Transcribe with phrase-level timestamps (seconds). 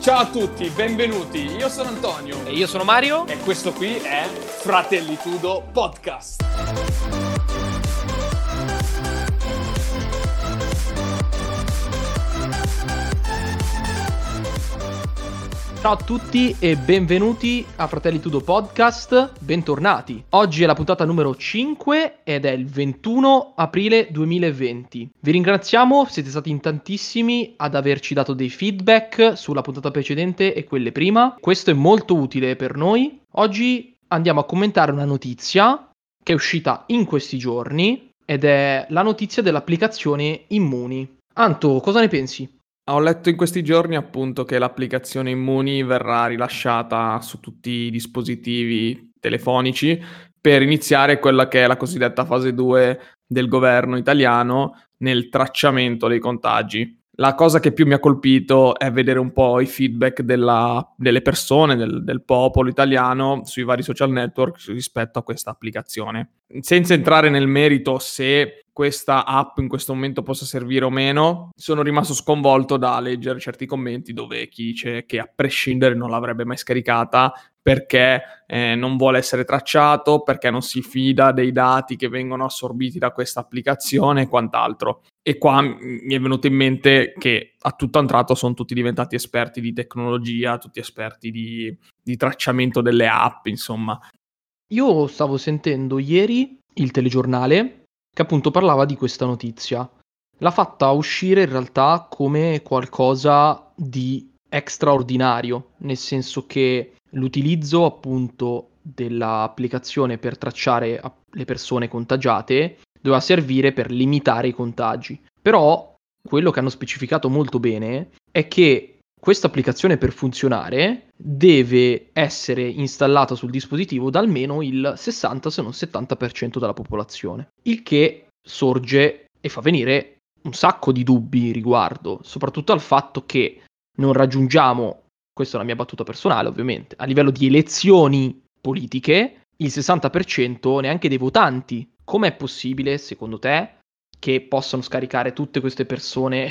[0.00, 1.40] Ciao a tutti, benvenuti.
[1.40, 2.46] Io sono Antonio.
[2.46, 3.26] E io sono Mario.
[3.26, 7.29] E questo qui è Fratellitudo Podcast.
[15.80, 20.22] Ciao a tutti e benvenuti a Fratelli Tudo Podcast, bentornati.
[20.28, 25.10] Oggi è la puntata numero 5 ed è il 21 aprile 2020.
[25.18, 30.64] Vi ringraziamo, siete stati in tantissimi ad averci dato dei feedback sulla puntata precedente e
[30.64, 31.34] quelle prima.
[31.40, 33.18] Questo è molto utile per noi.
[33.36, 35.88] Oggi andiamo a commentare una notizia
[36.22, 41.16] che è uscita in questi giorni ed è la notizia dell'applicazione Immuni.
[41.36, 42.58] Anto, cosa ne pensi?
[42.84, 49.12] Ho letto in questi giorni appunto che l'applicazione Immuni verrà rilasciata su tutti i dispositivi
[49.20, 50.02] telefonici
[50.40, 56.18] per iniziare quella che è la cosiddetta fase 2 del governo italiano nel tracciamento dei
[56.18, 56.98] contagi.
[57.20, 61.20] La cosa che più mi ha colpito è vedere un po' i feedback della, delle
[61.20, 66.30] persone, del, del, popolo italiano sui vari social network rispetto a questa applicazione.
[66.60, 71.82] Senza entrare nel merito se questa app in questo momento possa servire o meno, sono
[71.82, 76.56] rimasto sconvolto da leggere certi commenti dove chi dice che a prescindere non l'avrebbe mai
[76.56, 82.46] scaricata perché eh, non vuole essere tracciato, perché non si fida dei dati che vengono
[82.46, 85.02] assorbiti da questa applicazione e quant'altro.
[85.20, 89.14] E qua mi è venuto in mente che a tutto un tratto sono tutti diventati
[89.14, 94.00] esperti di tecnologia, tutti esperti di, di tracciamento delle app, insomma.
[94.68, 97.79] Io stavo sentendo ieri il telegiornale
[98.12, 99.88] che appunto parlava di questa notizia.
[100.38, 104.30] L'ha fatta uscire in realtà come qualcosa di
[104.64, 113.90] straordinario, nel senso che l'utilizzo appunto dell'applicazione per tracciare le persone contagiate doveva servire per
[113.90, 115.20] limitare i contagi.
[115.40, 115.94] Però
[116.26, 123.34] quello che hanno specificato molto bene è che questa applicazione per funzionare deve essere installata
[123.34, 129.48] sul dispositivo da almeno il 60 se non 70% della popolazione, il che sorge e
[129.50, 133.62] fa venire un sacco di dubbi riguardo, soprattutto al fatto che
[133.98, 135.02] non raggiungiamo,
[135.34, 141.08] questa è la mia battuta personale ovviamente, a livello di elezioni politiche il 60% neanche
[141.08, 141.88] dei votanti.
[142.02, 143.76] Com'è possibile, secondo te,
[144.18, 146.50] che possano scaricare tutte queste persone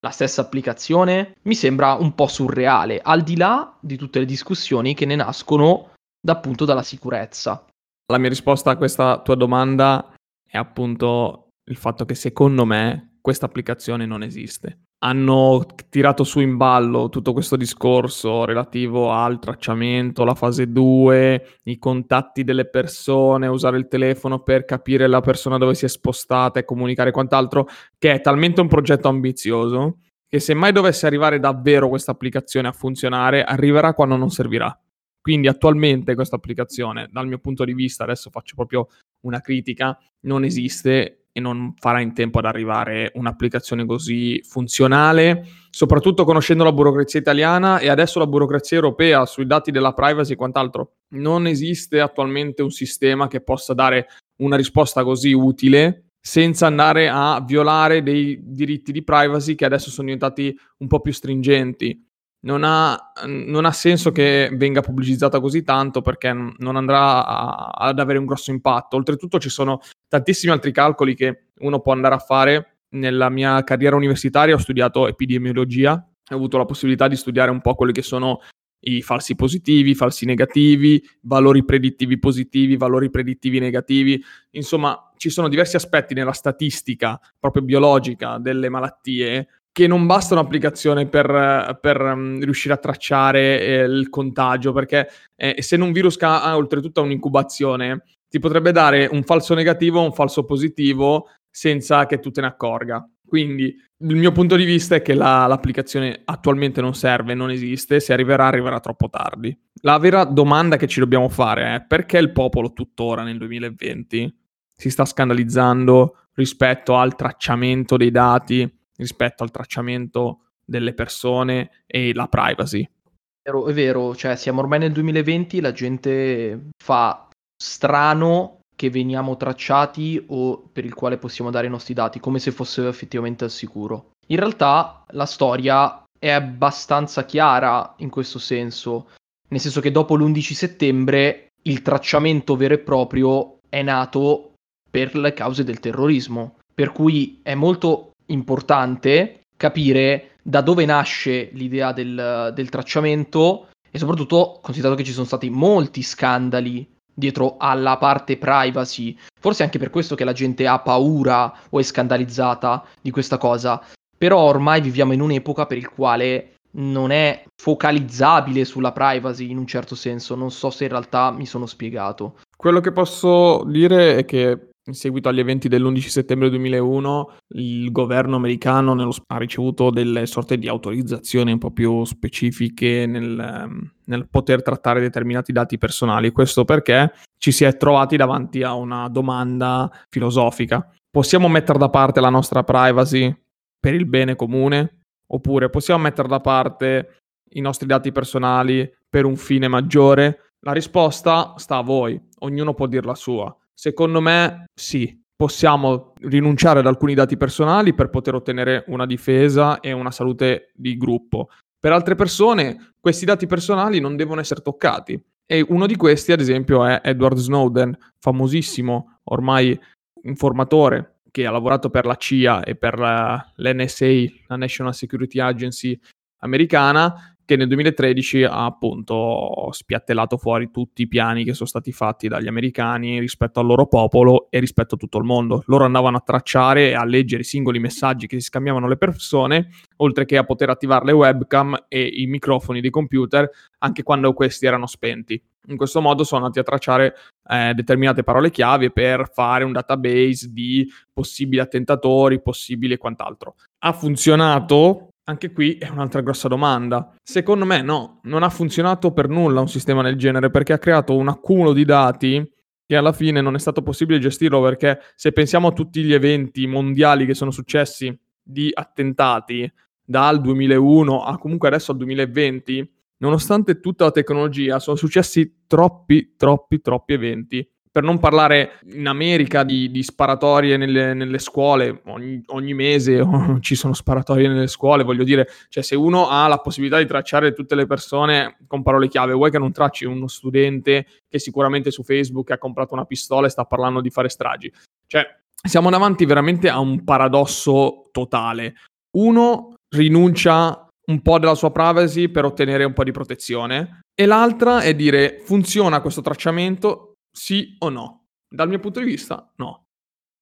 [0.00, 4.94] la stessa applicazione, mi sembra un po' surreale, al di là di tutte le discussioni
[4.94, 5.90] che ne nascono
[6.20, 7.66] da, appunto dalla sicurezza.
[8.10, 10.14] La mia risposta a questa tua domanda
[10.46, 14.80] è appunto il fatto che secondo me questa applicazione non esiste.
[15.02, 21.78] Hanno tirato su in ballo tutto questo discorso relativo al tracciamento, la fase 2, i
[21.78, 26.66] contatti delle persone, usare il telefono per capire la persona dove si è spostata e
[26.66, 27.66] comunicare quant'altro,
[27.96, 30.00] che è talmente un progetto ambizioso
[30.30, 34.78] che se mai dovesse arrivare davvero questa applicazione a funzionare, arriverà quando non servirà.
[35.20, 38.86] Quindi attualmente questa applicazione, dal mio punto di vista, adesso faccio proprio
[39.22, 46.24] una critica, non esiste e non farà in tempo ad arrivare un'applicazione così funzionale, soprattutto
[46.24, 50.96] conoscendo la burocrazia italiana e adesso la burocrazia europea sui dati della privacy e quant'altro.
[51.10, 54.08] Non esiste attualmente un sistema che possa dare
[54.38, 60.08] una risposta così utile senza andare a violare dei diritti di privacy che adesso sono
[60.08, 62.09] diventati un po' più stringenti
[62.42, 67.98] non ha, non ha, senso che venga pubblicizzata così tanto perché non andrà a, ad
[67.98, 68.96] avere un grosso impatto.
[68.96, 72.76] Oltretutto ci sono tantissimi altri calcoli che uno può andare a fare.
[72.90, 77.74] Nella mia carriera universitaria ho studiato epidemiologia, ho avuto la possibilità di studiare un po'
[77.74, 78.40] quelli che sono
[78.82, 84.22] i falsi positivi, i falsi negativi, valori predittivi positivi, valori predittivi negativi.
[84.52, 91.06] Insomma, ci sono diversi aspetti nella statistica proprio biologica delle malattie che non basta un'applicazione
[91.06, 96.42] per, per um, riuscire a tracciare eh, il contagio, perché eh, se un virus ha,
[96.42, 102.20] ha oltretutto un'incubazione, ti potrebbe dare un falso negativo o un falso positivo senza che
[102.20, 103.06] tu te ne accorga.
[103.26, 108.00] Quindi il mio punto di vista è che la, l'applicazione attualmente non serve, non esiste,
[108.00, 109.56] se arriverà arriverà troppo tardi.
[109.82, 114.36] La vera domanda che ci dobbiamo fare è perché il popolo tuttora nel 2020
[114.74, 122.28] si sta scandalizzando rispetto al tracciamento dei dati, rispetto al tracciamento delle persone e la
[122.28, 122.82] privacy.
[122.82, 129.36] È vero, è vero, cioè siamo ormai nel 2020, la gente fa strano che veniamo
[129.36, 133.50] tracciati o per il quale possiamo dare i nostri dati, come se fosse effettivamente al
[133.50, 134.12] sicuro.
[134.28, 139.08] In realtà la storia è abbastanza chiara in questo senso,
[139.48, 144.52] nel senso che dopo l'11 settembre il tracciamento vero e proprio è nato
[144.90, 151.92] per le cause del terrorismo, per cui è molto importante capire da dove nasce l'idea
[151.92, 158.38] del, del tracciamento e soprattutto considerato che ci sono stati molti scandali dietro alla parte
[158.38, 159.16] privacy.
[159.38, 163.82] Forse anche per questo che la gente ha paura o è scandalizzata di questa cosa.
[164.16, 169.66] Però ormai viviamo in un'epoca per il quale non è focalizzabile sulla privacy in un
[169.66, 170.34] certo senso.
[170.34, 172.36] Non so se in realtà mi sono spiegato.
[172.56, 178.36] Quello che posso dire è che in seguito agli eventi dell'11 settembre 2001 il governo
[178.36, 184.28] americano nello, ha ricevuto delle sorte di autorizzazioni un po' più specifiche nel, ehm, nel
[184.28, 186.30] poter trattare determinati dati personali.
[186.32, 190.90] Questo perché ci si è trovati davanti a una domanda filosofica.
[191.10, 193.34] Possiamo mettere da parte la nostra privacy
[193.78, 195.02] per il bene comune?
[195.32, 197.18] Oppure possiamo mettere da parte
[197.50, 200.54] i nostri dati personali per un fine maggiore?
[200.60, 203.54] La risposta sta a voi, ognuno può dir la sua.
[203.80, 209.92] Secondo me sì, possiamo rinunciare ad alcuni dati personali per poter ottenere una difesa e
[209.92, 211.48] una salute di gruppo.
[211.78, 215.18] Per altre persone questi dati personali non devono essere toccati.
[215.46, 219.80] E uno di questi, ad esempio, è Edward Snowden, famosissimo ormai
[220.24, 225.98] informatore che ha lavorato per la CIA e per l'NSA, la National Security Agency
[226.40, 232.28] americana, che nel 2013 ha appunto spiattellato fuori tutti i piani che sono stati fatti
[232.28, 235.64] dagli americani rispetto al loro popolo e rispetto a tutto il mondo.
[235.66, 239.70] Loro andavano a tracciare e a leggere i singoli messaggi che si scambiavano le persone,
[239.96, 244.66] oltre che a poter attivare le webcam e i microfoni dei computer anche quando questi
[244.66, 245.42] erano spenti.
[245.66, 247.14] In questo modo sono andati a tracciare
[247.48, 253.56] eh, determinate parole chiave per fare un database di possibili attentatori, possibili e quant'altro.
[253.80, 257.14] Ha funzionato anche qui è un'altra grossa domanda.
[257.22, 261.16] Secondo me no, non ha funzionato per nulla un sistema del genere perché ha creato
[261.16, 262.52] un accumulo di dati
[262.84, 266.66] che alla fine non è stato possibile gestirlo perché se pensiamo a tutti gli eventi
[266.66, 269.72] mondiali che sono successi di attentati
[270.04, 276.80] dal 2001 a comunque adesso al 2020, nonostante tutta la tecnologia, sono successi troppi, troppi,
[276.80, 282.72] troppi eventi per non parlare in America di, di sparatorie nelle, nelle scuole, ogni, ogni
[282.72, 283.24] mese
[283.60, 287.52] ci sono sparatorie nelle scuole, voglio dire, cioè se uno ha la possibilità di tracciare
[287.52, 292.04] tutte le persone con parole chiave, vuoi che non tracci uno studente che sicuramente su
[292.04, 294.72] Facebook ha comprato una pistola e sta parlando di fare stragi?
[295.06, 295.26] Cioè,
[295.62, 298.74] siamo davanti veramente a un paradosso totale.
[299.16, 304.80] Uno rinuncia un po' della sua privacy per ottenere un po' di protezione e l'altra
[304.80, 308.24] è dire funziona questo tracciamento sì o no?
[308.48, 309.84] Dal mio punto di vista, no.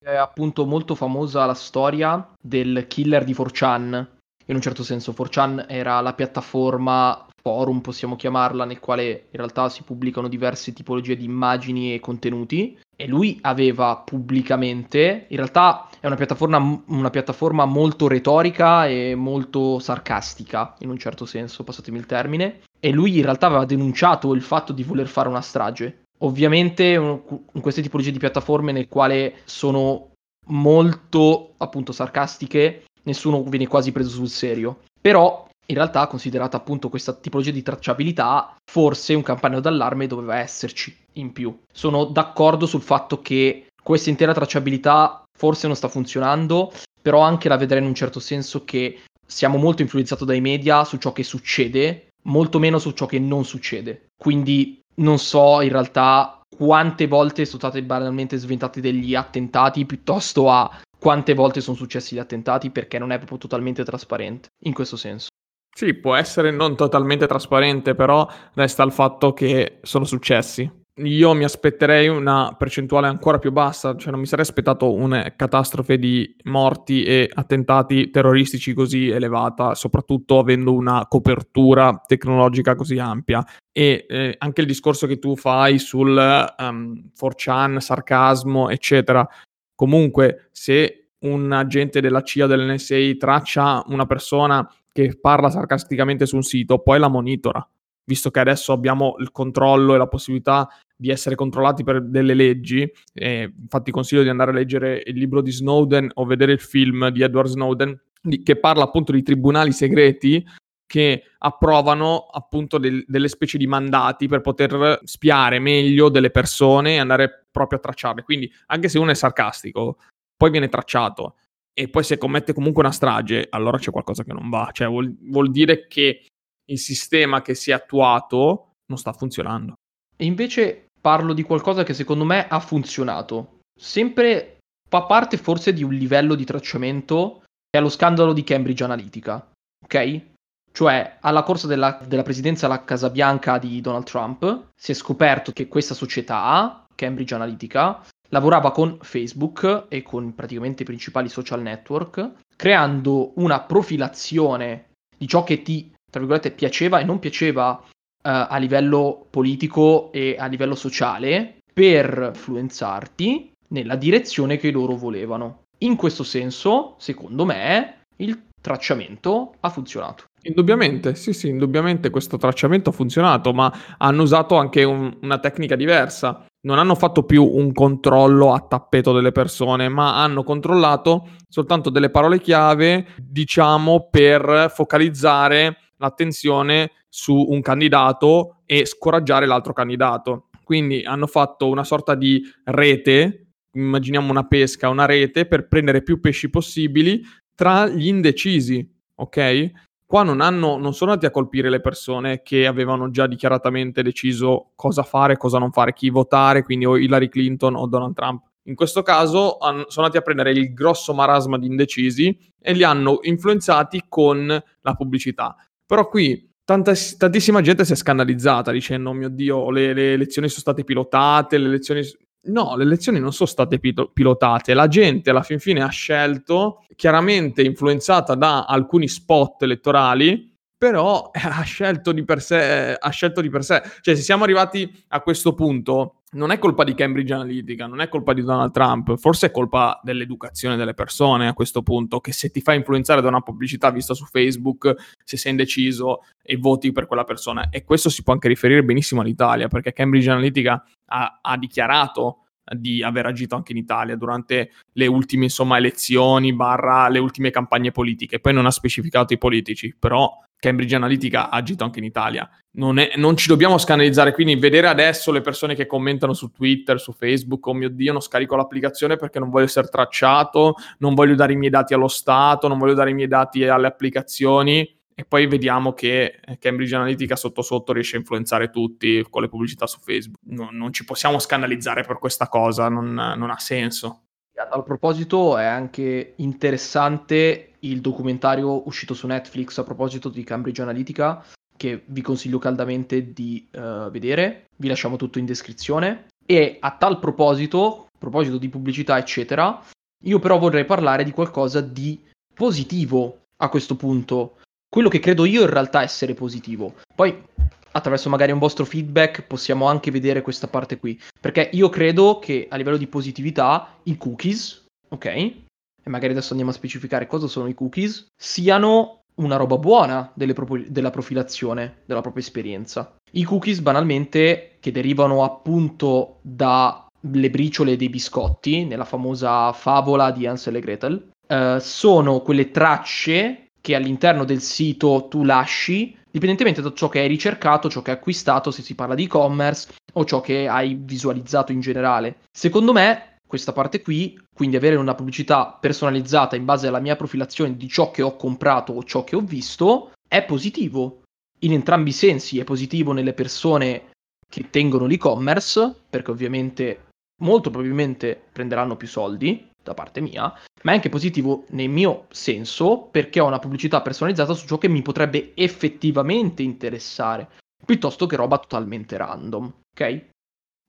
[0.03, 4.07] È appunto molto famosa la storia del killer di 4chan.
[4.47, 9.69] In un certo senso, 4chan era la piattaforma forum, possiamo chiamarla, nel quale in realtà
[9.69, 12.79] si pubblicano diverse tipologie di immagini e contenuti.
[12.97, 19.79] E lui aveva pubblicamente, in realtà è una piattaforma, una piattaforma molto retorica e molto
[19.79, 22.63] sarcastica, in un certo senso, passatemi il termine.
[22.81, 27.61] E lui in realtà aveva denunciato il fatto di voler fare una strage Ovviamente in
[27.61, 30.13] queste tipologie di piattaforme nel quale sono
[30.49, 34.81] molto appunto sarcastiche, nessuno viene quasi preso sul serio.
[35.01, 40.97] Però in realtà considerata appunto questa tipologia di tracciabilità, forse un campanello d'allarme doveva esserci
[41.15, 41.57] in più.
[41.73, 47.57] Sono d'accordo sul fatto che questa intera tracciabilità forse non sta funzionando, però anche la
[47.57, 52.09] vedrei in un certo senso che siamo molto influenzati dai media su ciò che succede,
[52.25, 54.09] molto meno su ciò che non succede.
[54.17, 60.81] Quindi non so in realtà quante volte sono state banalmente sventati degli attentati piuttosto a
[60.99, 65.29] quante volte sono successi gli attentati perché non è proprio totalmente trasparente in questo senso.
[65.75, 71.45] Sì, può essere non totalmente trasparente, però resta il fatto che sono successi io mi
[71.45, 77.05] aspetterei una percentuale ancora più bassa, cioè non mi sarei aspettato una catastrofe di morti
[77.05, 83.45] e attentati terroristici così elevata, soprattutto avendo una copertura tecnologica così ampia.
[83.73, 89.27] E eh, anche il discorso che tu fai sul um, 4chan, sarcasmo, eccetera.
[89.75, 96.43] Comunque, se un agente della CIA dell'NSA traccia una persona che parla sarcasticamente su un
[96.43, 97.67] sito, poi la monitora
[98.09, 102.91] visto che adesso abbiamo il controllo e la possibilità di essere controllati per delle leggi.
[103.13, 107.11] Eh, infatti consiglio di andare a leggere il libro di Snowden o vedere il film
[107.11, 110.43] di Edward Snowden di, che parla appunto di tribunali segreti
[110.87, 116.99] che approvano appunto del, delle specie di mandati per poter spiare meglio delle persone e
[116.99, 118.23] andare proprio a tracciarle.
[118.23, 119.99] Quindi anche se uno è sarcastico,
[120.35, 121.35] poi viene tracciato
[121.75, 124.71] e poi se commette comunque una strage, allora c'è qualcosa che non va.
[124.73, 126.23] Cioè vuol, vuol dire che
[126.71, 129.75] il sistema che si è attuato non sta funzionando.
[130.17, 133.61] E invece parlo di qualcosa che secondo me ha funzionato.
[133.79, 134.59] Sempre
[134.89, 139.51] fa parte forse di un livello di tracciamento, è lo scandalo di Cambridge Analytica.
[139.85, 140.21] ok?
[140.73, 145.53] Cioè, alla corsa della, della, presidenza alla Casa Bianca di Donald Trump si è scoperto
[145.53, 152.33] che questa società, Cambridge Analytica, lavorava con Facebook e con praticamente i principali social network,
[152.55, 157.87] creando una profilazione di ciò che ti, tra virgolette, piaceva e non piaceva uh,
[158.23, 165.65] a livello politico e a livello sociale per influenzarti nella direzione che loro volevano.
[165.79, 170.25] In questo senso, secondo me, il tracciamento ha funzionato.
[170.43, 175.77] Indubbiamente, sì, sì, indubbiamente questo tracciamento ha funzionato, ma hanno usato anche un, una tecnica
[175.77, 176.45] diversa.
[176.61, 182.11] Non hanno fatto più un controllo a tappeto delle persone, ma hanno controllato soltanto delle
[182.11, 190.49] parole chiave, diciamo, per focalizzare l'attenzione su un candidato e scoraggiare l'altro candidato.
[190.65, 196.21] Quindi hanno fatto una sorta di rete, immaginiamo una pesca, una rete per prendere più
[196.21, 197.23] pesci possibili
[197.55, 198.87] tra gli indecisi,
[199.17, 199.71] ok?
[200.07, 204.71] Qua non, hanno, non sono andati a colpire le persone che avevano già dichiaratamente deciso
[204.75, 208.45] cosa fare, cosa non fare, chi votare, quindi o Hillary Clinton o Donald Trump.
[208.69, 213.19] In questo caso sono andati a prendere il grosso marasma di indecisi e li hanno
[213.23, 215.57] influenzati con la pubblicità.
[215.89, 220.51] Però qui Tanta, tantissima gente si è scandalizzata dicendo: oh mio Dio, le, le elezioni
[220.51, 221.57] sono state pilotate.
[221.57, 222.03] Le elezioni.
[222.49, 224.75] No, le elezioni non sono state pil- pilotate.
[224.75, 231.63] La gente alla fin fine ha scelto, chiaramente influenzata da alcuni spot elettorali, però ha
[231.63, 232.95] scelto sé.
[233.01, 233.83] Ha scelto di per sé.
[234.03, 238.09] Cioè, se siamo arrivati a questo punto, non è colpa di Cambridge Analytica, non è
[238.09, 242.51] colpa di Donald Trump, forse è colpa dell'educazione delle persone a questo punto, che se
[242.51, 244.95] ti fai influenzare da una pubblicità vista su Facebook,
[245.25, 247.71] se sei indeciso e voti per quella persona.
[247.71, 253.03] E questo si può anche riferire benissimo all'Italia, perché Cambridge Analytica ha, ha dichiarato di
[253.03, 258.41] aver agito anche in Italia durante le ultime insomma, elezioni barra le ultime campagne politiche.
[258.41, 262.49] Poi non ha specificato i politici, però Cambridge Analytica ha agito anche in Italia.
[262.73, 267.01] Non, è, non, ci dobbiamo scandalizzare, quindi vedere adesso le persone che commentano su Twitter,
[267.01, 271.35] su Facebook, oh mio Dio, non scarico l'applicazione perché non voglio essere tracciato, non voglio
[271.35, 275.25] dare i miei dati allo Stato, non voglio dare i miei dati alle applicazioni e
[275.25, 279.99] poi vediamo che Cambridge Analytica sotto sotto riesce a influenzare tutti con le pubblicità su
[280.01, 280.39] Facebook.
[280.45, 284.23] No, non ci possiamo scandalizzare per questa cosa, non, non ha senso.
[284.71, 291.45] A proposito, è anche interessante il documentario uscito su Netflix a proposito di Cambridge Analytica,
[291.77, 294.67] che vi consiglio caldamente di uh, vedere.
[294.77, 296.27] Vi lasciamo tutto in descrizione.
[296.45, 299.83] E a tal proposito, a proposito di pubblicità, eccetera,
[300.25, 302.21] io però vorrei parlare di qualcosa di
[302.53, 304.57] positivo a questo punto.
[304.89, 306.95] Quello che credo io in realtà essere positivo.
[307.15, 307.45] Poi
[307.91, 311.21] attraverso magari un vostro feedback possiamo anche vedere questa parte qui.
[311.41, 315.67] Perché io credo che a livello di positività i cookies, ok?
[316.09, 320.83] E magari adesso andiamo a specificare cosa sono i cookies, siano una roba buona pro-
[320.87, 323.15] della profilazione, della propria esperienza.
[323.33, 330.77] I cookies banalmente che derivano appunto dalle briciole dei biscotti, nella famosa favola di Ansel
[330.77, 337.09] e Gretel, eh, sono quelle tracce che all'interno del sito tu lasci dipendentemente da ciò
[337.09, 340.69] che hai ricercato, ciò che hai acquistato, se si parla di e-commerce o ciò che
[340.69, 342.37] hai visualizzato in generale.
[342.51, 347.77] Secondo me, questa parte qui, quindi avere una pubblicità personalizzata in base alla mia profilazione
[347.77, 351.23] di ciò che ho comprato o ciò che ho visto, è positivo.
[351.61, 354.11] In entrambi i sensi è positivo nelle persone
[354.47, 357.07] che tengono l'e-commerce, perché ovviamente
[357.41, 360.53] molto probabilmente prenderanno più soldi, da parte mia,
[360.83, 364.89] ma è anche positivo nel mio senso perché ho una pubblicità personalizzata su ciò che
[364.89, 367.49] mi potrebbe effettivamente interessare,
[367.85, 370.27] piuttosto che roba totalmente random, ok?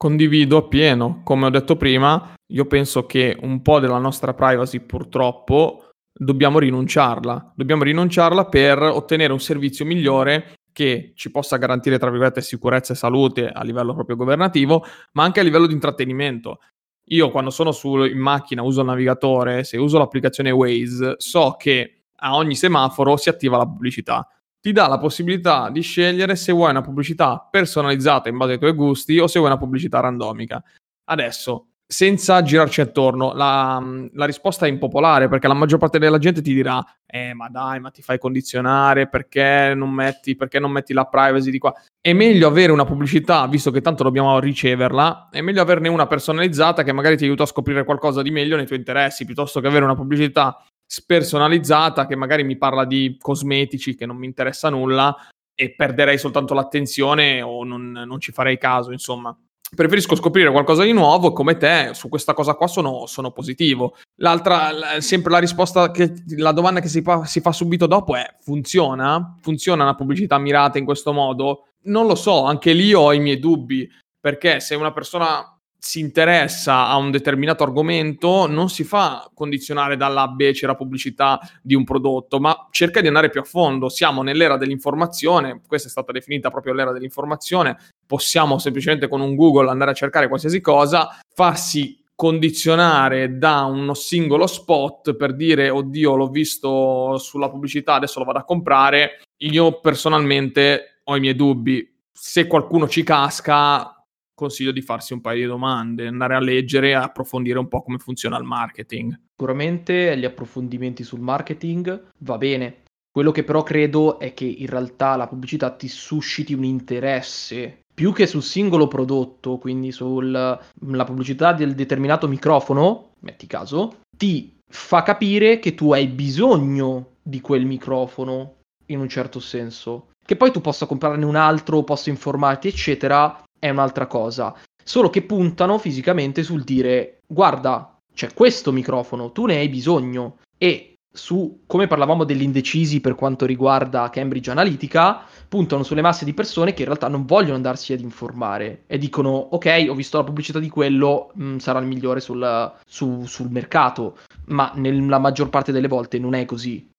[0.02, 5.90] Condivido appieno, come ho detto prima, io penso che un po' della nostra privacy purtroppo
[6.10, 12.40] dobbiamo rinunciarla, dobbiamo rinunciarla per ottenere un servizio migliore che ci possa garantire, tra virgolette,
[12.40, 16.60] sicurezza e salute a livello proprio governativo, ma anche a livello di intrattenimento.
[17.08, 22.04] Io quando sono su, in macchina uso il navigatore, se uso l'applicazione Waze, so che
[22.22, 24.26] a ogni semaforo si attiva la pubblicità.
[24.60, 28.72] Ti dà la possibilità di scegliere se vuoi una pubblicità personalizzata in base ai tuoi
[28.72, 30.62] gusti o se vuoi una pubblicità randomica.
[31.04, 33.32] Adesso, senza girarci attorno.
[33.32, 37.48] La, la, risposta è impopolare perché la maggior parte della gente ti dirà: Eh, ma
[37.48, 41.74] dai, ma ti fai condizionare perché non metti, perché non metti la privacy di qua?
[42.00, 46.84] È meglio avere una pubblicità, visto che tanto dobbiamo riceverla, è meglio averne una personalizzata
[46.84, 49.84] che magari ti aiuta a scoprire qualcosa di meglio nei tuoi interessi, piuttosto che avere
[49.84, 55.16] una pubblicità spersonalizzata che magari mi parla di cosmetici che non mi interessa nulla
[55.54, 59.36] e perderei soltanto l'attenzione o non, non ci farei caso, insomma
[59.72, 63.94] preferisco scoprire qualcosa di nuovo come te, su questa cosa qua sono, sono positivo.
[64.16, 68.34] L'altra, sempre la risposta, che, la domanda che si fa, si fa subito dopo è
[68.40, 69.36] funziona?
[69.40, 71.68] Funziona una pubblicità mirata in questo modo?
[71.82, 73.88] Non lo so, anche lì ho i miei dubbi,
[74.20, 80.28] perché se una persona si interessa a un determinato argomento, non si fa condizionare dalla
[80.28, 83.88] becera pubblicità di un prodotto, ma cerca di andare più a fondo.
[83.88, 89.70] Siamo nell'era dell'informazione, questa è stata definita proprio l'era dell'informazione, possiamo semplicemente con un Google
[89.70, 96.28] andare a cercare qualsiasi cosa, farsi condizionare da uno singolo spot per dire oddio l'ho
[96.28, 101.82] visto sulla pubblicità adesso lo vado a comprare io personalmente ho i miei dubbi
[102.12, 103.99] se qualcuno ci casca
[104.40, 107.98] consiglio di farsi un paio di domande, andare a leggere e approfondire un po' come
[107.98, 109.18] funziona il marketing.
[109.36, 112.82] Sicuramente gli approfondimenti sul marketing va bene.
[113.12, 118.12] Quello che però credo è che in realtà la pubblicità ti susciti un interesse più
[118.12, 125.58] che sul singolo prodotto, quindi sulla pubblicità del determinato microfono, metti caso, ti fa capire
[125.58, 128.54] che tu hai bisogno di quel microfono
[128.86, 130.10] in un certo senso.
[130.24, 134.52] Che poi tu possa comprarne un altro, possa informarti, eccetera, è un'altra cosa.
[134.82, 140.38] Solo che puntano fisicamente sul dire guarda, c'è questo microfono, tu ne hai bisogno.
[140.58, 146.34] E su come parlavamo degli indecisi per quanto riguarda Cambridge Analytica, puntano sulle masse di
[146.34, 150.24] persone che in realtà non vogliono andarsi ad informare e dicono ok, ho visto la
[150.24, 155.50] pubblicità di quello, mh, mm, sarà il migliore sul, su, sul mercato, ma nella maggior
[155.50, 156.89] parte delle volte non è così.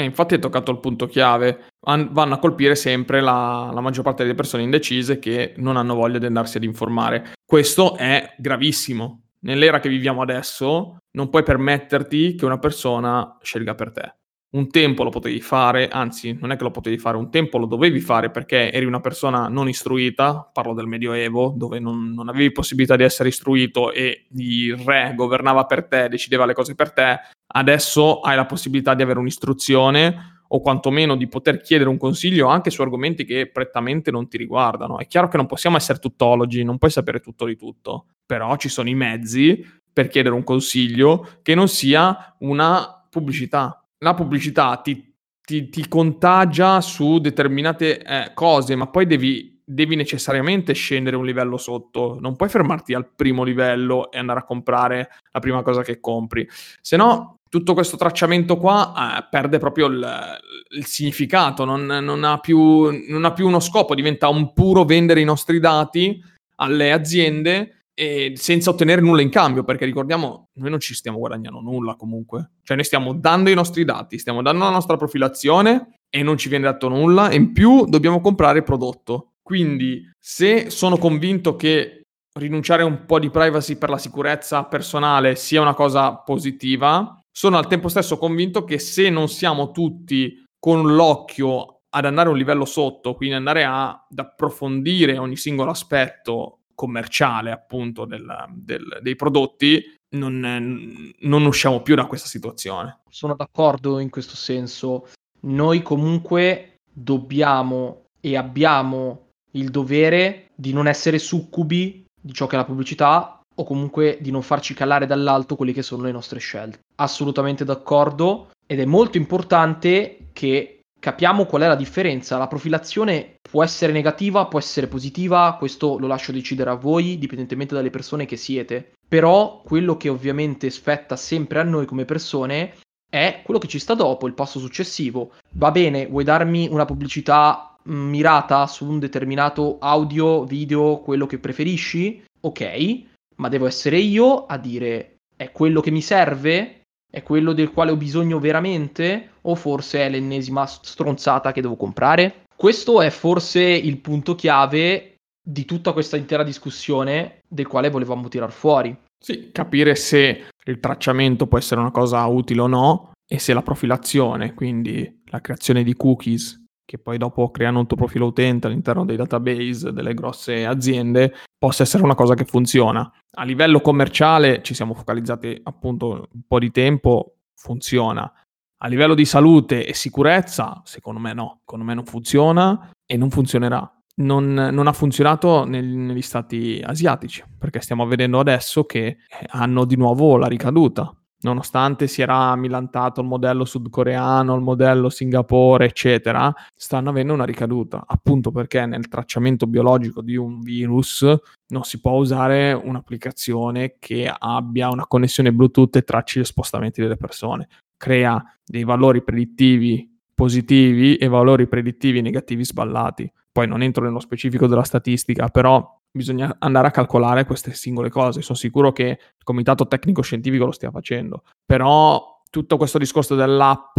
[0.00, 1.70] E infatti hai toccato il punto chiave.
[1.86, 5.96] An- vanno a colpire sempre la, la, maggior parte delle persone indecise che non hanno
[5.96, 7.32] voglia di andarsi ad informare.
[7.44, 9.22] Questo è gravissimo.
[9.40, 14.14] Nell'era che viviamo adesso, non puoi permetterti che una persona scelga per te.
[14.50, 17.66] Un tempo lo potevi fare, anzi, non è che lo potevi fare, un tempo lo
[17.66, 22.50] dovevi fare perché eri una persona non istruita, parlo del Medioevo, dove non, non avevi
[22.50, 27.18] possibilità di essere istruito e il re governava per te, decideva le cose per te.
[27.46, 32.70] Adesso hai la possibilità di avere un'istruzione o quantomeno di poter chiedere un consiglio anche
[32.70, 34.98] su argomenti che prettamente non ti riguardano.
[34.98, 38.70] È chiaro che non possiamo essere tuttologi, non puoi sapere tutto di tutto, però ci
[38.70, 45.14] sono i mezzi per chiedere un consiglio che non sia una pubblicità la pubblicità ti,
[45.40, 51.56] ti, ti contagia su determinate eh, cose, ma poi devi, devi necessariamente scendere un livello
[51.56, 52.18] sotto.
[52.20, 56.48] Non puoi fermarti al primo livello e andare a comprare la prima cosa che compri.
[56.80, 60.38] Se no, tutto questo tracciamento qua eh, perde proprio il,
[60.70, 65.20] il significato, non, non, ha più, non ha più uno scopo, diventa un puro vendere
[65.20, 66.22] i nostri dati
[66.56, 71.58] alle aziende e senza ottenere nulla in cambio, perché ricordiamo, noi non ci stiamo guadagnando
[71.58, 72.52] nulla comunque.
[72.62, 76.48] Cioè noi stiamo dando i nostri dati, stiamo dando la nostra profilazione e non ci
[76.48, 79.32] viene dato nulla, e in più dobbiamo comprare il prodotto.
[79.42, 82.02] Quindi se sono convinto che
[82.38, 87.58] rinunciare a un po' di privacy per la sicurezza personale sia una cosa positiva, sono
[87.58, 92.38] al tempo stesso convinto che se non siamo tutti con l'occhio ad andare a un
[92.38, 99.96] livello sotto, quindi andare ad approfondire ogni singolo aspetto commerciale appunto del, del, dei prodotti,
[100.10, 103.00] non, non usciamo più da questa situazione.
[103.10, 105.08] Sono d'accordo in questo senso.
[105.40, 112.58] Noi comunque dobbiamo e abbiamo il dovere di non essere succubi di ciò che è
[112.58, 116.78] la pubblicità o comunque di non farci calare dall'alto quelle che sono le nostre scelte.
[116.94, 122.38] Assolutamente d'accordo ed è molto importante che capiamo qual è la differenza.
[122.38, 127.74] La profilazione può essere negativa, può essere positiva, questo lo lascio decidere a voi, dipendentemente
[127.74, 128.92] dalle persone che siete.
[129.08, 132.74] Però quello che ovviamente spetta sempre a noi come persone
[133.10, 135.32] è quello che ci sta dopo, il passo successivo.
[135.52, 141.38] Va bene, vuoi darmi una pubblicità mm, mirata su un determinato audio, video, quello che
[141.38, 142.22] preferisci?
[142.40, 143.02] Ok,
[143.36, 146.77] ma devo essere io a dire è quello che mi serve?
[147.10, 149.30] È quello del quale ho bisogno veramente?
[149.42, 152.44] O forse è l'ennesima stronzata che devo comprare?
[152.54, 158.52] Questo è forse il punto chiave di tutta questa intera discussione del quale volevamo tirar
[158.52, 158.94] fuori.
[159.18, 163.62] Sì, capire se il tracciamento può essere una cosa utile o no e se la
[163.62, 169.04] profilazione, quindi la creazione di cookies che poi dopo creano un tuo profilo utente all'interno
[169.04, 173.12] dei database delle grosse aziende, possa essere una cosa che funziona.
[173.32, 178.32] A livello commerciale ci siamo focalizzati appunto un po' di tempo, funziona.
[178.78, 183.28] A livello di salute e sicurezza, secondo me no, secondo me non funziona e non
[183.28, 183.92] funzionerà.
[184.20, 189.96] Non, non ha funzionato nel, negli stati asiatici, perché stiamo vedendo adesso che hanno di
[189.96, 197.10] nuovo la ricaduta nonostante si era milantato il modello sudcoreano, il modello Singapore, eccetera, stanno
[197.10, 201.26] avendo una ricaduta, appunto perché nel tracciamento biologico di un virus
[201.68, 207.16] non si può usare un'applicazione che abbia una connessione Bluetooth e tracci gli spostamenti delle
[207.16, 207.68] persone.
[207.96, 213.30] Crea dei valori predittivi positivi e valori predittivi negativi sballati.
[213.50, 218.42] Poi non entro nello specifico della statistica, però bisogna andare a calcolare queste singole cose.
[218.42, 223.98] Sono sicuro che il comitato tecnico scientifico lo stia facendo, però tutto questo discorso dell'app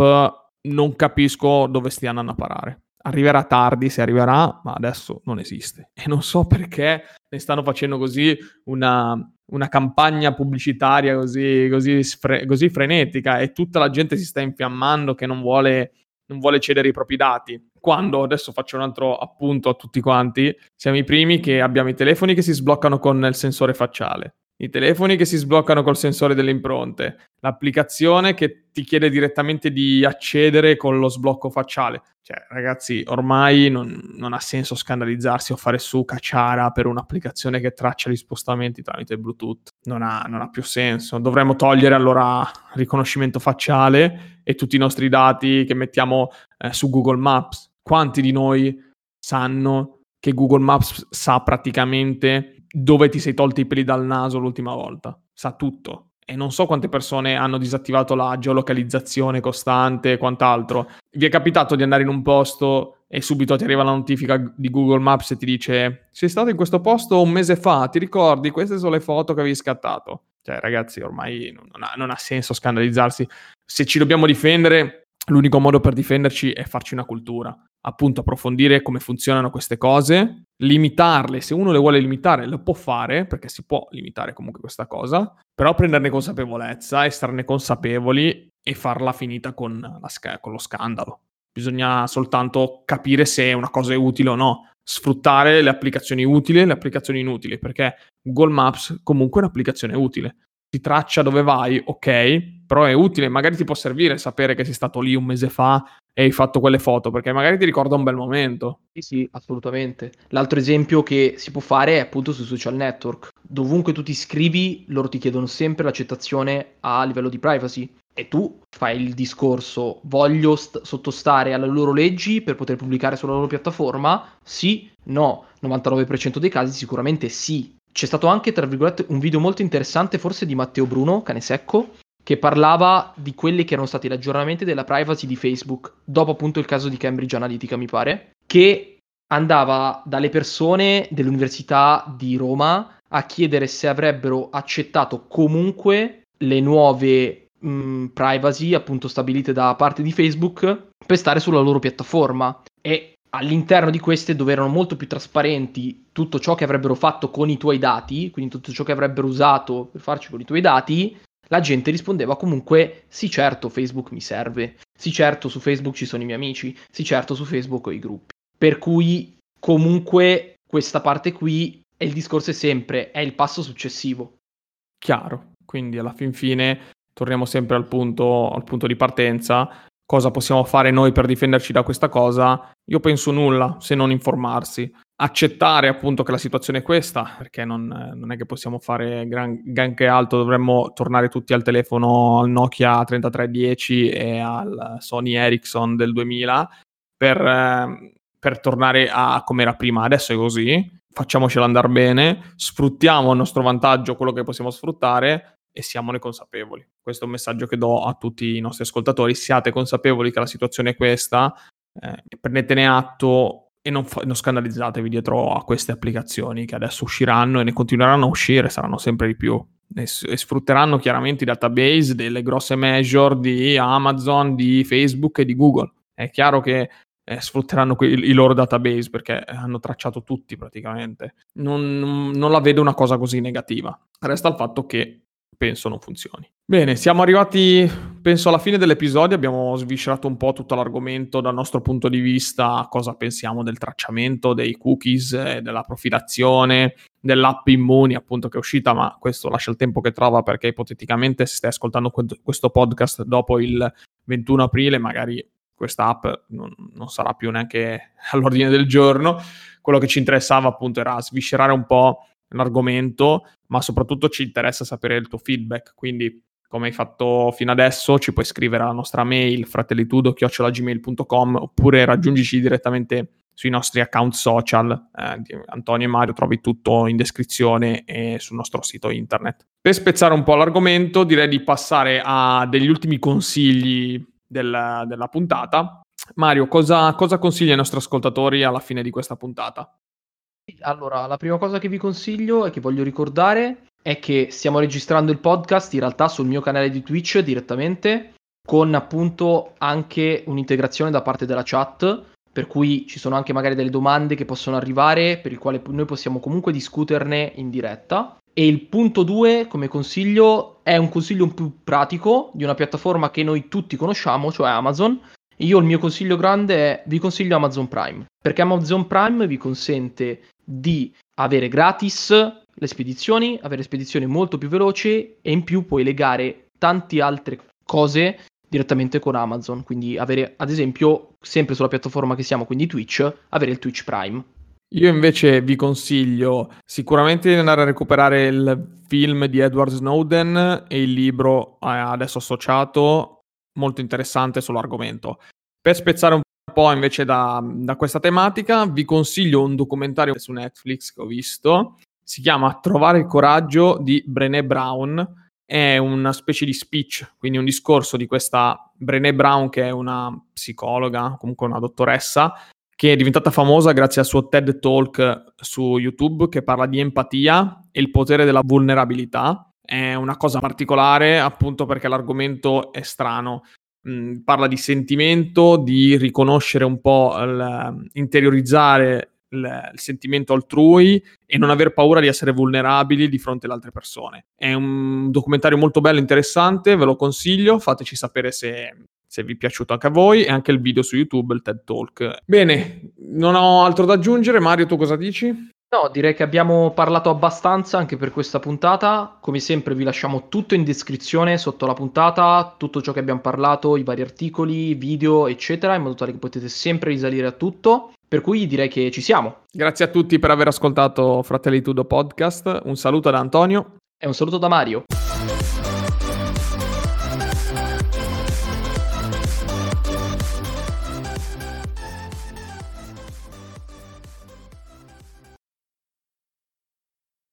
[0.62, 2.82] non capisco dove stiano a parare.
[3.02, 5.92] Arriverà tardi, se arriverà, ma adesso non esiste.
[5.94, 9.18] E non so perché ne stanno facendo così una,
[9.52, 15.16] una campagna pubblicitaria così, così, fre- così frenetica e tutta la gente si sta infiammando
[15.16, 15.94] che non vuole
[16.30, 17.69] non vuole cedere i propri dati.
[17.80, 21.96] Quando, adesso faccio un altro appunto a tutti quanti, siamo i primi che abbiamo i
[21.96, 26.36] telefoni che si sbloccano con il sensore facciale, i telefoni che si sbloccano col sensore
[26.36, 32.02] delle impronte, l'applicazione che ti chiede direttamente di accedere con lo sblocco facciale.
[32.22, 37.72] Cioè, ragazzi, ormai non, non ha senso scandalizzarsi o fare su cacciara per un'applicazione che
[37.72, 39.72] traccia gli spostamenti tramite Bluetooth.
[39.86, 41.18] Non ha, non ha più senso.
[41.18, 47.18] Dovremmo togliere allora riconoscimento facciale e tutti i nostri dati che mettiamo eh, su Google
[47.18, 47.69] Maps.
[47.90, 48.80] Quanti di noi
[49.18, 54.76] sanno che Google Maps sa praticamente dove ti sei tolti i peli dal naso l'ultima
[54.76, 55.20] volta?
[55.34, 60.92] Sa tutto e non so quante persone hanno disattivato la geolocalizzazione costante e quant'altro.
[61.10, 64.70] Vi è capitato di andare in un posto e subito ti arriva la notifica di
[64.70, 68.52] Google Maps e ti dice sei stato in questo posto un mese fa, ti ricordi?
[68.52, 70.26] Queste sono le foto che avevi scattato.
[70.44, 73.28] Cioè ragazzi, ormai non ha, non ha senso scandalizzarsi.
[73.66, 79.00] Se ci dobbiamo difendere, l'unico modo per difenderci è farci una cultura appunto approfondire come
[79.00, 83.88] funzionano queste cose, limitarle, se uno le vuole limitare lo può fare, perché si può
[83.92, 90.52] limitare comunque questa cosa, però prenderne consapevolezza, esserne consapevoli e farla finita con, la, con
[90.52, 91.22] lo scandalo.
[91.52, 96.66] Bisogna soltanto capire se una cosa è utile o no, sfruttare le applicazioni utili e
[96.66, 100.36] le applicazioni inutili, perché Google Maps comunque è un'applicazione utile.
[100.70, 104.76] Ti traccia dove vai, ok, però è utile, magari ti può servire sapere che sei
[104.76, 108.04] stato lì un mese fa e hai fatto quelle foto, perché magari ti ricorda un
[108.04, 108.82] bel momento.
[108.94, 110.12] Sì, sì, assolutamente.
[110.28, 113.30] L'altro esempio che si può fare è appunto sui social network.
[113.42, 117.92] Dovunque tu ti iscrivi, loro ti chiedono sempre l'accettazione a livello di privacy.
[118.14, 123.34] E tu fai il discorso, voglio st- sottostare alle loro leggi per poter pubblicare sulla
[123.34, 124.38] loro piattaforma?
[124.44, 125.46] Sì, no.
[125.62, 127.76] 99% dei casi sicuramente sì.
[127.92, 131.96] C'è stato anche, tra virgolette, un video molto interessante, forse di Matteo Bruno, cane secco,
[132.24, 136.60] che parlava di quelli che erano stati gli aggiornamenti della privacy di Facebook, dopo appunto
[136.60, 138.98] il caso di Cambridge Analytica, mi pare, che
[139.32, 148.06] andava dalle persone dell'Università di Roma a chiedere se avrebbero accettato comunque le nuove mh,
[148.08, 152.62] privacy appunto stabilite da parte di Facebook per stare sulla loro piattaforma.
[152.82, 157.50] E all'interno di queste dove erano molto più trasparenti tutto ciò che avrebbero fatto con
[157.50, 161.18] i tuoi dati, quindi tutto ciò che avrebbero usato per farci con i tuoi dati,
[161.50, 166.24] la gente rispondeva comunque sì certo Facebook mi serve, sì certo su Facebook ci sono
[166.24, 168.34] i miei amici, sì certo su Facebook ho i gruppi.
[168.58, 174.38] Per cui comunque questa parte qui e il discorso è sempre, è il passo successivo.
[174.98, 179.86] Chiaro, quindi alla fin fine torniamo sempre al punto, al punto di partenza.
[180.06, 182.72] Cosa possiamo fare noi per difenderci da questa cosa?
[182.90, 187.88] Io penso nulla se non informarsi accettare appunto che la situazione è questa, perché non,
[188.16, 193.04] non è che possiamo fare gran, granché altro, dovremmo tornare tutti al telefono al Nokia
[193.04, 196.70] 3310 e al Sony Ericsson del 2000
[197.18, 200.04] per, eh, per tornare a come era prima.
[200.04, 205.82] Adesso è così, facciamocelo andare bene, sfruttiamo a nostro vantaggio quello che possiamo sfruttare e
[205.82, 206.86] siamone consapevoli.
[207.02, 210.46] Questo è un messaggio che do a tutti i nostri ascoltatori, siate consapevoli che la
[210.46, 211.54] situazione è questa,
[212.02, 217.60] eh, prendetene atto e non, fa- non, scandalizzatevi dietro a queste applicazioni che adesso usciranno
[217.60, 219.64] e ne continueranno a uscire, saranno sempre di più.
[219.96, 225.46] E, s- e sfrutteranno chiaramente i database delle grosse major di Amazon, di Facebook e
[225.46, 225.92] di Google.
[226.14, 226.90] È chiaro che
[227.24, 231.36] eh, sfrutteranno que- i loro database perché hanno tracciato tutti praticamente.
[231.54, 233.98] Non, non la vedo una cosa così negativa.
[234.20, 235.22] Resta il fatto che
[235.60, 236.50] penso non funzioni.
[236.64, 237.92] Bene, siamo arrivati,
[238.22, 239.36] penso, alla fine dell'episodio.
[239.36, 244.54] Abbiamo sviscerato un po' tutto l'argomento dal nostro punto di vista, cosa pensiamo del tracciamento,
[244.54, 249.76] dei cookies, eh, della profilazione, dell'app Immuni, appunto, che è uscita, ma questo lascia il
[249.76, 253.94] tempo che trova perché ipoteticamente se stai ascoltando questo podcast dopo il
[254.24, 255.46] 21 aprile, magari
[255.76, 259.42] questa app non, non sarà più neanche all'ordine del giorno.
[259.82, 262.20] Quello che ci interessava appunto era sviscerare un po'
[262.50, 268.20] l'argomento, ma soprattutto ci interessa sapere il tuo feedback, quindi come hai fatto fino adesso,
[268.20, 275.42] ci puoi scrivere alla nostra mail fratellitudo.gmail.com oppure raggiungici direttamente sui nostri account social eh,
[275.66, 279.66] Antonio e Mario, trovi tutto in descrizione e sul nostro sito internet.
[279.82, 286.02] Per spezzare un po' l'argomento, direi di passare a degli ultimi consigli del, della puntata.
[286.36, 289.92] Mario, cosa, cosa consigli ai nostri ascoltatori alla fine di questa puntata?
[290.82, 295.32] Allora, la prima cosa che vi consiglio e che voglio ricordare è che stiamo registrando
[295.32, 298.34] il podcast in realtà sul mio canale di Twitch direttamente
[298.66, 303.90] con appunto anche un'integrazione da parte della chat per cui ci sono anche magari delle
[303.90, 308.38] domande che possono arrivare per il quale noi possiamo comunque discuterne in diretta.
[308.54, 313.32] E il punto 2 come consiglio è un consiglio un più pratico di una piattaforma
[313.32, 315.20] che noi tutti conosciamo cioè Amazon.
[315.58, 320.42] Io il mio consiglio grande è vi consiglio Amazon Prime perché Amazon Prime vi consente
[320.70, 326.68] di avere gratis le spedizioni, avere spedizioni molto più veloci e in più puoi legare
[326.78, 332.66] tante altre cose direttamente con Amazon, quindi avere ad esempio sempre sulla piattaforma che siamo,
[332.66, 334.44] quindi Twitch, avere il Twitch Prime.
[334.94, 341.02] Io invece vi consiglio sicuramente di andare a recuperare il film di Edward Snowden e
[341.02, 343.42] il libro eh, adesso associato,
[343.80, 345.40] molto interessante sull'argomento.
[345.82, 351.14] Per spezzare un po' invece da, da questa tematica, vi consiglio un documentario su Netflix
[351.14, 351.96] che ho visto
[352.30, 355.48] si chiama Trovare il coraggio di Brené Brown.
[355.66, 360.32] È una specie di speech, quindi un discorso di questa Brené Brown, che è una
[360.54, 362.54] psicologa, comunque una dottoressa,
[362.96, 367.88] che è diventata famosa grazie al suo TED Talk su YouTube, che parla di empatia
[367.90, 369.68] e il potere della vulnerabilità.
[369.82, 373.64] È una cosa particolare, appunto perché l'argomento è strano.
[374.44, 381.70] Parla di sentimento, di riconoscere un po', il, interiorizzare il, il, sentimento altrui e non
[381.70, 384.46] aver paura di essere vulnerabili di fronte alle altre persone.
[384.56, 388.96] È un documentario molto bello, interessante, ve lo consiglio, fateci sapere se,
[389.28, 391.84] se vi è piaciuto anche a voi e anche il video su YouTube, il TED
[391.84, 392.38] Talk.
[392.46, 395.78] Bene, non ho altro da aggiungere, Mario tu cosa dici?
[395.92, 399.38] No, direi che abbiamo parlato abbastanza anche per questa puntata.
[399.42, 403.98] Come sempre vi lasciamo tutto in descrizione sotto la puntata, tutto ciò che abbiamo parlato,
[403.98, 408.12] i vari articoli, video, eccetera, in modo tale che potete sempre risalire a tutto.
[408.28, 409.62] Per cui direi che ci siamo.
[409.72, 412.82] Grazie a tutti per aver ascoltato Fratelli Tudo Podcast.
[412.84, 413.96] Un saluto da Antonio.
[414.16, 415.06] E un saluto da Mario.